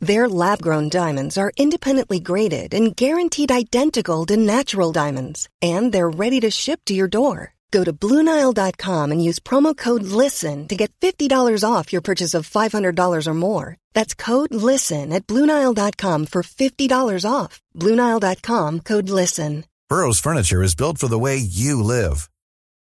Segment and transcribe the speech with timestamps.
[0.00, 6.08] Their lab grown diamonds are independently graded and guaranteed identical to natural diamonds, and they're
[6.08, 7.54] ready to ship to your door.
[7.70, 12.48] Go to BlueNile.com and use promo code LISTEN to get $50 off your purchase of
[12.48, 13.76] $500 or more.
[13.92, 17.60] That's code LISTEN at BlueNile.com for $50 off.
[17.76, 19.64] BlueNile.com code LISTEN.
[19.88, 22.28] Burrow's furniture is built for the way you live.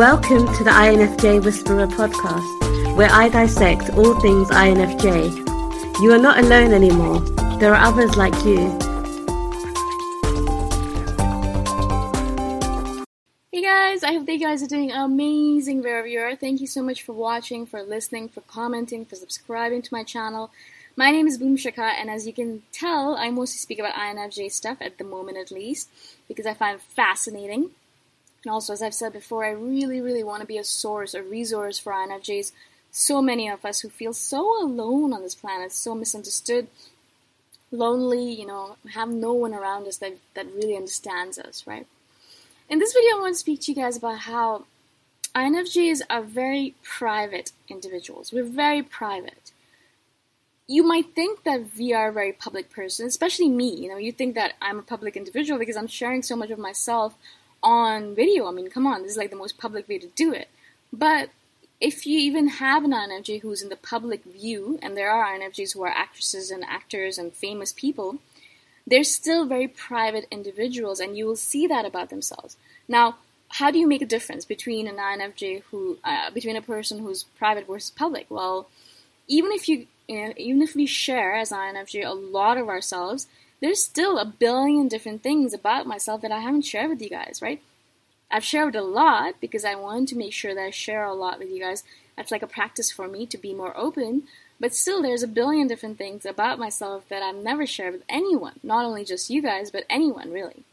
[0.00, 6.00] Welcome to the INFJ Whisperer podcast, where I dissect all things INFJ.
[6.00, 7.20] You are not alone anymore.
[7.58, 8.70] There are others like you.
[13.52, 16.34] Hey guys, I hope that you guys are doing amazing wherever you are.
[16.34, 20.50] Thank you so much for watching, for listening, for commenting, for subscribing to my channel.
[20.96, 24.50] My name is Boom Shikha, and as you can tell, I mostly speak about INFJ
[24.50, 25.90] stuff at the moment at least,
[26.26, 27.72] because I find it fascinating.
[28.44, 31.22] And also, as I've said before, I really, really want to be a source, a
[31.22, 32.52] resource for INFJs.
[32.90, 36.68] So many of us who feel so alone on this planet, so misunderstood,
[37.70, 41.86] lonely, you know, have no one around us that, that really understands us, right?
[42.68, 44.64] In this video, I want to speak to you guys about how
[45.34, 48.32] INFJs are very private individuals.
[48.32, 49.52] We're very private.
[50.66, 53.74] You might think that we are a very public person, especially me.
[53.74, 56.58] You know, you think that I'm a public individual because I'm sharing so much of
[56.58, 57.14] myself
[57.62, 58.46] on video.
[58.46, 60.48] I mean, come on, this is like the most public way to do it.
[60.92, 61.30] But
[61.80, 65.74] if you even have an INFJ who's in the public view, and there are INFJs
[65.74, 68.18] who are actresses and actors and famous people,
[68.86, 72.56] they're still very private individuals, and you will see that about themselves.
[72.88, 73.16] Now,
[73.48, 77.24] how do you make a difference between an INFJ who, uh, between a person who's
[77.38, 78.26] private versus public?
[78.28, 78.68] Well,
[79.26, 83.26] even if you, you know, even if we share as INFJ a lot of ourselves,
[83.60, 87.40] there's still a billion different things about myself that I haven't shared with you guys,
[87.42, 87.62] right?
[88.30, 91.38] I've shared a lot because I want to make sure that I share a lot
[91.38, 91.82] with you guys.
[92.16, 94.24] That's like a practice for me to be more open.
[94.60, 98.60] But still, there's a billion different things about myself that I've never shared with anyone.
[98.62, 100.64] Not only just you guys, but anyone really.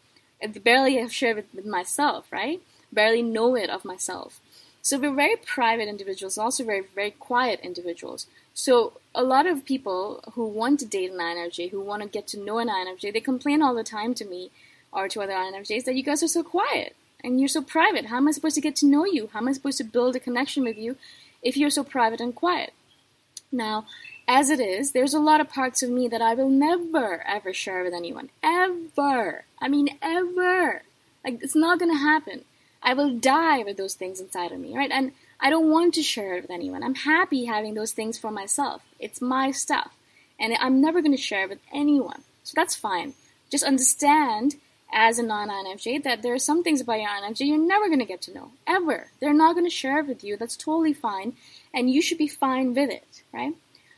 [0.42, 2.62] I barely have shared with, with myself, right?
[2.92, 4.40] Barely know it of myself.
[4.88, 8.25] So we're very private individuals, also very, very quiet individuals.
[8.53, 12.25] So a lot of people who want to date an INFJ, who want to get
[12.28, 14.50] to know an INFJ, they complain all the time to me
[14.94, 18.06] or to other INFJs that you guys are so quiet and you're so private.
[18.06, 19.30] How am I supposed to get to know you?
[19.34, 20.96] How am I supposed to build a connection with you
[21.42, 22.72] if you're so private and quiet?
[23.52, 23.88] Now,
[24.26, 27.52] as it is, there's a lot of parts of me that I will never ever
[27.52, 28.30] share with anyone.
[28.42, 29.44] Ever.
[29.59, 30.84] I mean, ever.
[31.26, 32.46] Like, it's not gonna happen.
[32.88, 34.90] I will die with those things inside of me, right?
[34.90, 35.12] And
[35.42, 36.84] I don't want to share it with anyone.
[36.84, 38.81] I'm happy having those things for myself.
[38.98, 39.98] It's my stuff.
[40.40, 42.24] And I'm never going to share it with anyone.
[42.46, 43.14] So that's fine.
[43.52, 44.56] Just understand
[44.94, 48.00] as a non INFJ that there are some things about your INFJ you're never going
[48.00, 48.52] to get to know.
[48.66, 49.08] Ever.
[49.20, 50.38] They're not going to share it with you.
[50.38, 51.34] That's totally fine.
[51.74, 53.53] And you should be fine with it, right?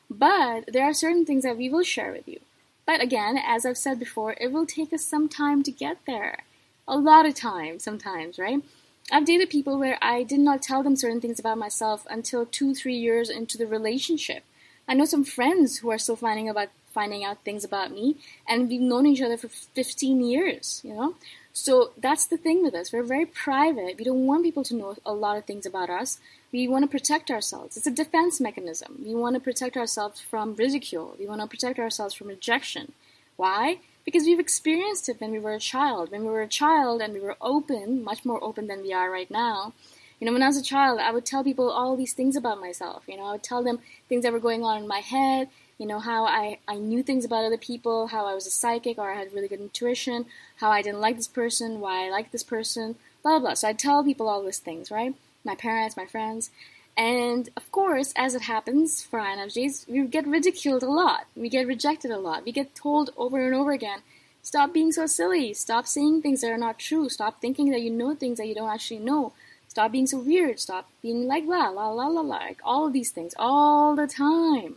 [0.09, 2.39] But there are certain things that we will share with you.
[2.87, 6.39] But again, as I've said before, it will take us some time to get there.
[6.87, 8.63] A lot of time, sometimes, right?
[9.11, 12.75] I've dated people where I did not tell them certain things about myself until two,
[12.75, 14.43] three years into the relationship.
[14.87, 18.17] I know some friends who are still finding about finding out things about me,
[18.47, 21.15] and we've known each other for 15 years, you know?
[21.53, 22.91] So that's the thing with us.
[22.91, 23.97] We're very private.
[23.97, 26.19] We don't want people to know a lot of things about us.
[26.51, 27.77] We want to protect ourselves.
[27.77, 29.03] It's a defense mechanism.
[29.05, 31.15] We want to protect ourselves from ridicule.
[31.19, 32.93] We want to protect ourselves from rejection.
[33.35, 33.79] Why?
[34.09, 36.09] Because we've experienced it when we were a child.
[36.09, 39.11] When we were a child and we were open, much more open than we are
[39.11, 39.73] right now.
[40.19, 42.59] You know, when I was a child, I would tell people all these things about
[42.59, 43.03] myself.
[43.05, 43.77] You know, I would tell them
[44.07, 45.47] things that were going on in my head,
[45.77, 48.97] you know, how I, I knew things about other people, how I was a psychic
[48.97, 50.25] or I had really good intuition,
[50.55, 53.53] how I didn't like this person, why I liked this person, blah, blah, blah.
[53.53, 55.13] So I'd tell people all these things, right?
[55.45, 56.49] My parents, my friends.
[56.99, 61.27] And of course, as it happens for INFJs, we get ridiculed a lot.
[61.35, 62.43] We get rejected a lot.
[62.43, 64.01] We get told over and over again,
[64.41, 65.53] Stop being so silly.
[65.53, 67.09] Stop saying things that are not true.
[67.09, 69.33] Stop thinking that you know things that you don't actually know.
[69.67, 70.59] Stop being so weird.
[70.59, 72.37] Stop being like la la la la la.
[72.37, 74.75] Like all of these things all the time.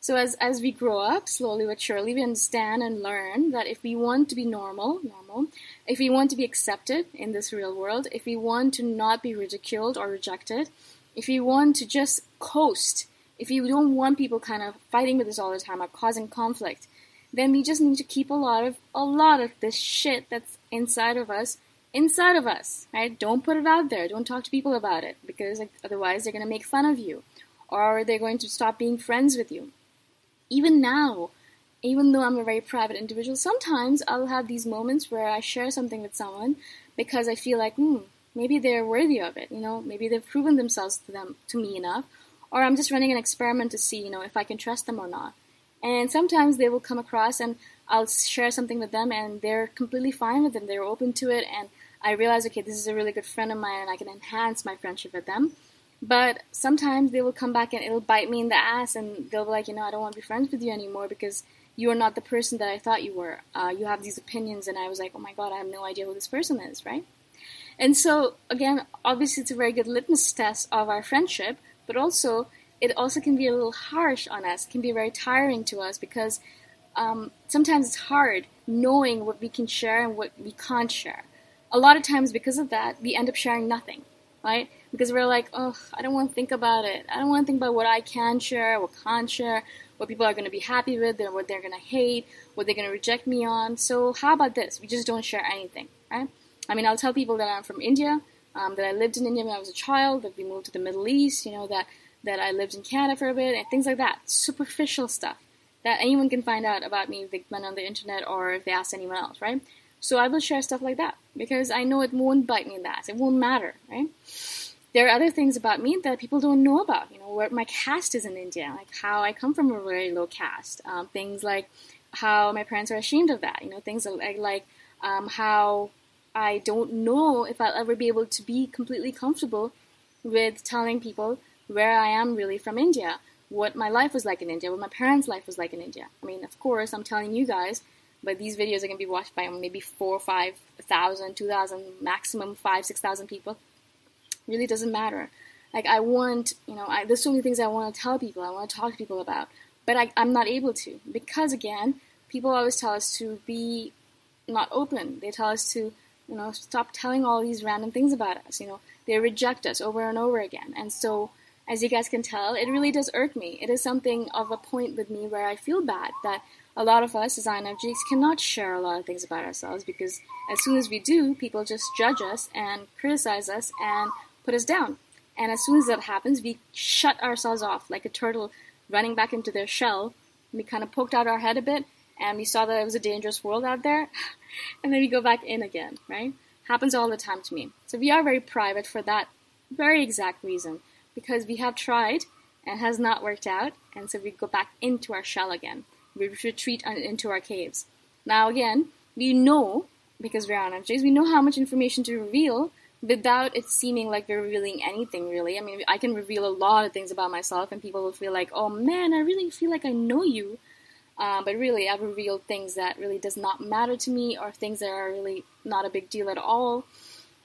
[0.00, 3.82] So as as we grow up, slowly but surely, we understand and learn that if
[3.82, 5.46] we want to be normal, normal,
[5.86, 9.22] if we want to be accepted in this real world, if we want to not
[9.22, 10.70] be ridiculed or rejected,
[11.18, 13.06] if you want to just coast,
[13.38, 16.28] if you don't want people kind of fighting with us all the time or causing
[16.28, 16.86] conflict,
[17.32, 20.58] then we just need to keep a lot of a lot of this shit that's
[20.70, 21.58] inside of us
[21.92, 23.18] inside of us, right?
[23.18, 24.08] Don't put it out there.
[24.08, 27.22] Don't talk to people about it because otherwise they're going to make fun of you
[27.68, 29.72] or they're going to stop being friends with you.
[30.50, 31.30] Even now,
[31.82, 35.70] even though I'm a very private individual, sometimes I'll have these moments where I share
[35.70, 36.56] something with someone
[36.96, 37.98] because I feel like, hmm,
[38.38, 39.50] maybe they're worthy of it.
[39.50, 42.04] You know, maybe they've proven themselves to them to me enough,
[42.52, 45.00] or I'm just running an experiment to see, you know, if I can trust them
[45.00, 45.34] or not.
[45.82, 47.56] And sometimes they will come across and
[47.88, 50.66] I'll share something with them and they're completely fine with it.
[50.66, 51.68] They're open to it and
[52.02, 54.64] I realize, okay, this is a really good friend of mine and I can enhance
[54.64, 55.52] my friendship with them.
[56.00, 59.44] But sometimes they will come back and it'll bite me in the ass and they'll
[59.44, 61.42] be like, you know, I don't want to be friends with you anymore because
[61.74, 63.40] you are not the person that I thought you were.
[63.54, 64.68] Uh, you have these opinions.
[64.68, 66.86] And I was like, oh my God, I have no idea who this person is,
[66.86, 67.04] right?
[67.78, 72.48] And so, again, obviously it's a very good litmus test of our friendship, but also
[72.80, 75.98] it also can be a little harsh on us, can be very tiring to us
[75.98, 76.40] because
[76.96, 81.24] um, sometimes it's hard knowing what we can share and what we can't share.
[81.70, 84.02] A lot of times, because of that, we end up sharing nothing,
[84.42, 84.70] right?
[84.90, 87.04] Because we're like, oh, I don't want to think about it.
[87.12, 89.64] I don't want to think about what I can share, what can't share,
[89.98, 92.74] what people are going to be happy with, what they're going to hate, what they're
[92.74, 93.76] going to reject me on.
[93.76, 94.80] So, how about this?
[94.80, 96.28] We just don't share anything, right?
[96.68, 98.20] I mean, I'll tell people that I'm from India,
[98.54, 100.72] um, that I lived in India when I was a child, that we moved to
[100.72, 101.86] the Middle East, you know, that
[102.24, 104.18] that I lived in Canada for a bit, and things like that.
[104.26, 105.38] Superficial stuff
[105.84, 108.64] that anyone can find out about me if they went on the internet or if
[108.64, 109.62] they ask anyone else, right?
[110.00, 112.82] So I will share stuff like that because I know it won't bite me in
[112.82, 113.08] the ass.
[113.08, 114.08] It won't matter, right?
[114.94, 117.12] There are other things about me that people don't know about.
[117.12, 120.10] You know, where my caste is in India, like how I come from a very
[120.10, 120.80] low caste.
[120.84, 121.68] Um, things like
[122.14, 123.62] how my parents are ashamed of that.
[123.62, 124.66] You know, things like like
[125.02, 125.90] um, how
[126.38, 129.66] I don't know if I'll ever be able to be completely comfortable
[130.22, 131.30] with telling people
[131.76, 133.10] where I am really from India,
[133.48, 136.06] what my life was like in India, what my parents' life was like in India.
[136.22, 137.82] I mean, of course, I'm telling you guys,
[138.22, 140.54] but these videos are going to be watched by maybe four, five
[140.94, 143.56] thousand, two thousand, maximum five, six thousand people.
[144.46, 145.30] Really doesn't matter.
[145.74, 148.42] Like I want, you know, I, there's so many things I want to tell people.
[148.42, 149.48] I want to talk to people about,
[149.86, 151.88] but I, I'm not able to because again,
[152.28, 153.92] people always tell us to be
[154.46, 155.18] not open.
[155.20, 155.92] They tell us to,
[156.28, 158.60] you know, stop telling all these random things about us.
[158.60, 161.30] You know, they reject us over and over again, and so
[161.68, 163.58] as you guys can tell, it really does irk me.
[163.60, 166.42] It is something of a point with me where I feel bad that
[166.74, 170.20] a lot of us as INFJs cannot share a lot of things about ourselves because
[170.50, 174.10] as soon as we do, people just judge us and criticize us and
[174.44, 174.96] put us down.
[175.36, 178.50] And as soon as that happens, we shut ourselves off like a turtle
[178.88, 180.14] running back into their shell.
[180.52, 181.84] We kind of poked out our head a bit
[182.20, 184.08] and we saw that it was a dangerous world out there,
[184.82, 186.32] and then we go back in again, right?
[186.66, 187.70] Happens all the time to me.
[187.86, 189.28] So we are very private for that
[189.70, 190.80] very exact reason
[191.14, 192.24] because we have tried
[192.66, 195.84] and has not worked out, and so we go back into our shell again.
[196.14, 197.86] We retreat into our caves.
[198.26, 199.86] Now, again, we know,
[200.20, 202.70] because we're on INFJs, we know how much information to reveal
[203.00, 205.56] without it seeming like we're revealing anything really.
[205.58, 208.32] I mean, I can reveal a lot of things about myself, and people will feel
[208.32, 210.58] like, oh man, I really feel like I know you.
[211.18, 214.78] Uh, but really, I've revealed things that really does not matter to me, or things
[214.78, 216.84] that are really not a big deal at all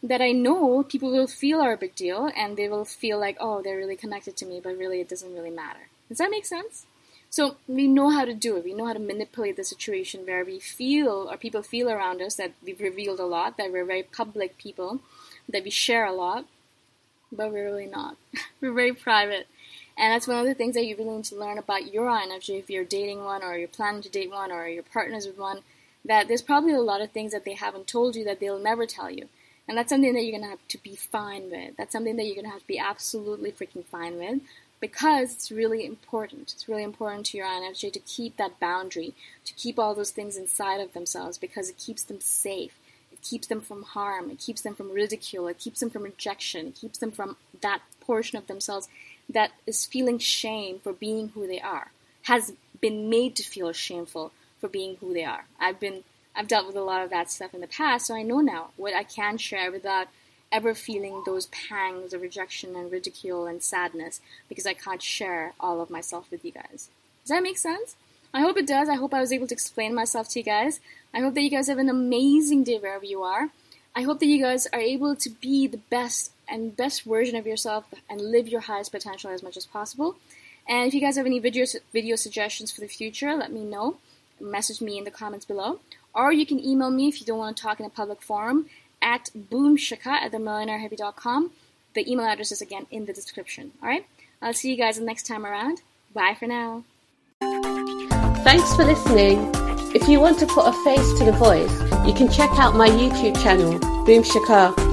[0.03, 3.37] that I know people will feel are a big deal and they will feel like,
[3.39, 5.87] oh, they're really connected to me, but really it doesn't really matter.
[6.09, 6.85] Does that make sense?
[7.29, 8.65] So we know how to do it.
[8.65, 12.35] We know how to manipulate the situation where we feel, or people feel around us,
[12.35, 14.99] that we've revealed a lot, that we're very public people,
[15.49, 16.45] that we share a lot,
[17.31, 18.17] but we're really not.
[18.61, 19.47] we're very private.
[19.97, 22.59] And that's one of the things that you really need to learn about your INFJ
[22.59, 25.59] if you're dating one, or you're planning to date one, or you're partners with one,
[26.05, 28.85] that there's probably a lot of things that they haven't told you that they'll never
[28.85, 29.29] tell you.
[29.67, 31.77] And that's something that you're going to have to be fine with.
[31.77, 34.41] That's something that you're going to have to be absolutely freaking fine with
[34.81, 36.51] because it's really important.
[36.53, 39.13] It's really important to your INFJ to keep that boundary,
[39.45, 42.73] to keep all those things inside of themselves because it keeps them safe.
[43.13, 44.29] It keeps them from harm.
[44.29, 45.47] It keeps them from ridicule.
[45.47, 46.67] It keeps them from rejection.
[46.67, 48.89] It keeps them from that portion of themselves
[49.29, 51.91] that is feeling shame for being who they are,
[52.23, 55.45] has been made to feel shameful for being who they are.
[55.59, 56.03] I've been
[56.35, 58.71] I've dealt with a lot of that stuff in the past, so I know now
[58.75, 60.07] what I can share without
[60.51, 65.81] ever feeling those pangs of rejection and ridicule and sadness because I can't share all
[65.81, 66.89] of myself with you guys.
[67.23, 67.95] Does that make sense?
[68.33, 68.89] I hope it does.
[68.89, 70.79] I hope I was able to explain myself to you guys.
[71.13, 73.49] I hope that you guys have an amazing day wherever you are.
[73.95, 77.47] I hope that you guys are able to be the best and best version of
[77.47, 80.15] yourself and live your highest potential as much as possible.
[80.69, 83.97] And if you guys have any video video suggestions for the future, let me know.
[84.39, 85.79] Message me in the comments below.
[86.13, 88.67] Or you can email me if you don't want to talk in a public forum
[89.01, 91.51] at boomshikha at themillionairehippie.com.
[91.95, 93.71] The email address is again in the description.
[93.81, 94.05] Alright?
[94.41, 95.81] I'll see you guys the next time around.
[96.13, 96.83] Bye for now.
[98.43, 99.51] Thanks for listening.
[99.95, 101.71] If you want to put a face to the voice,
[102.07, 104.92] you can check out my YouTube channel, Boom Shikha.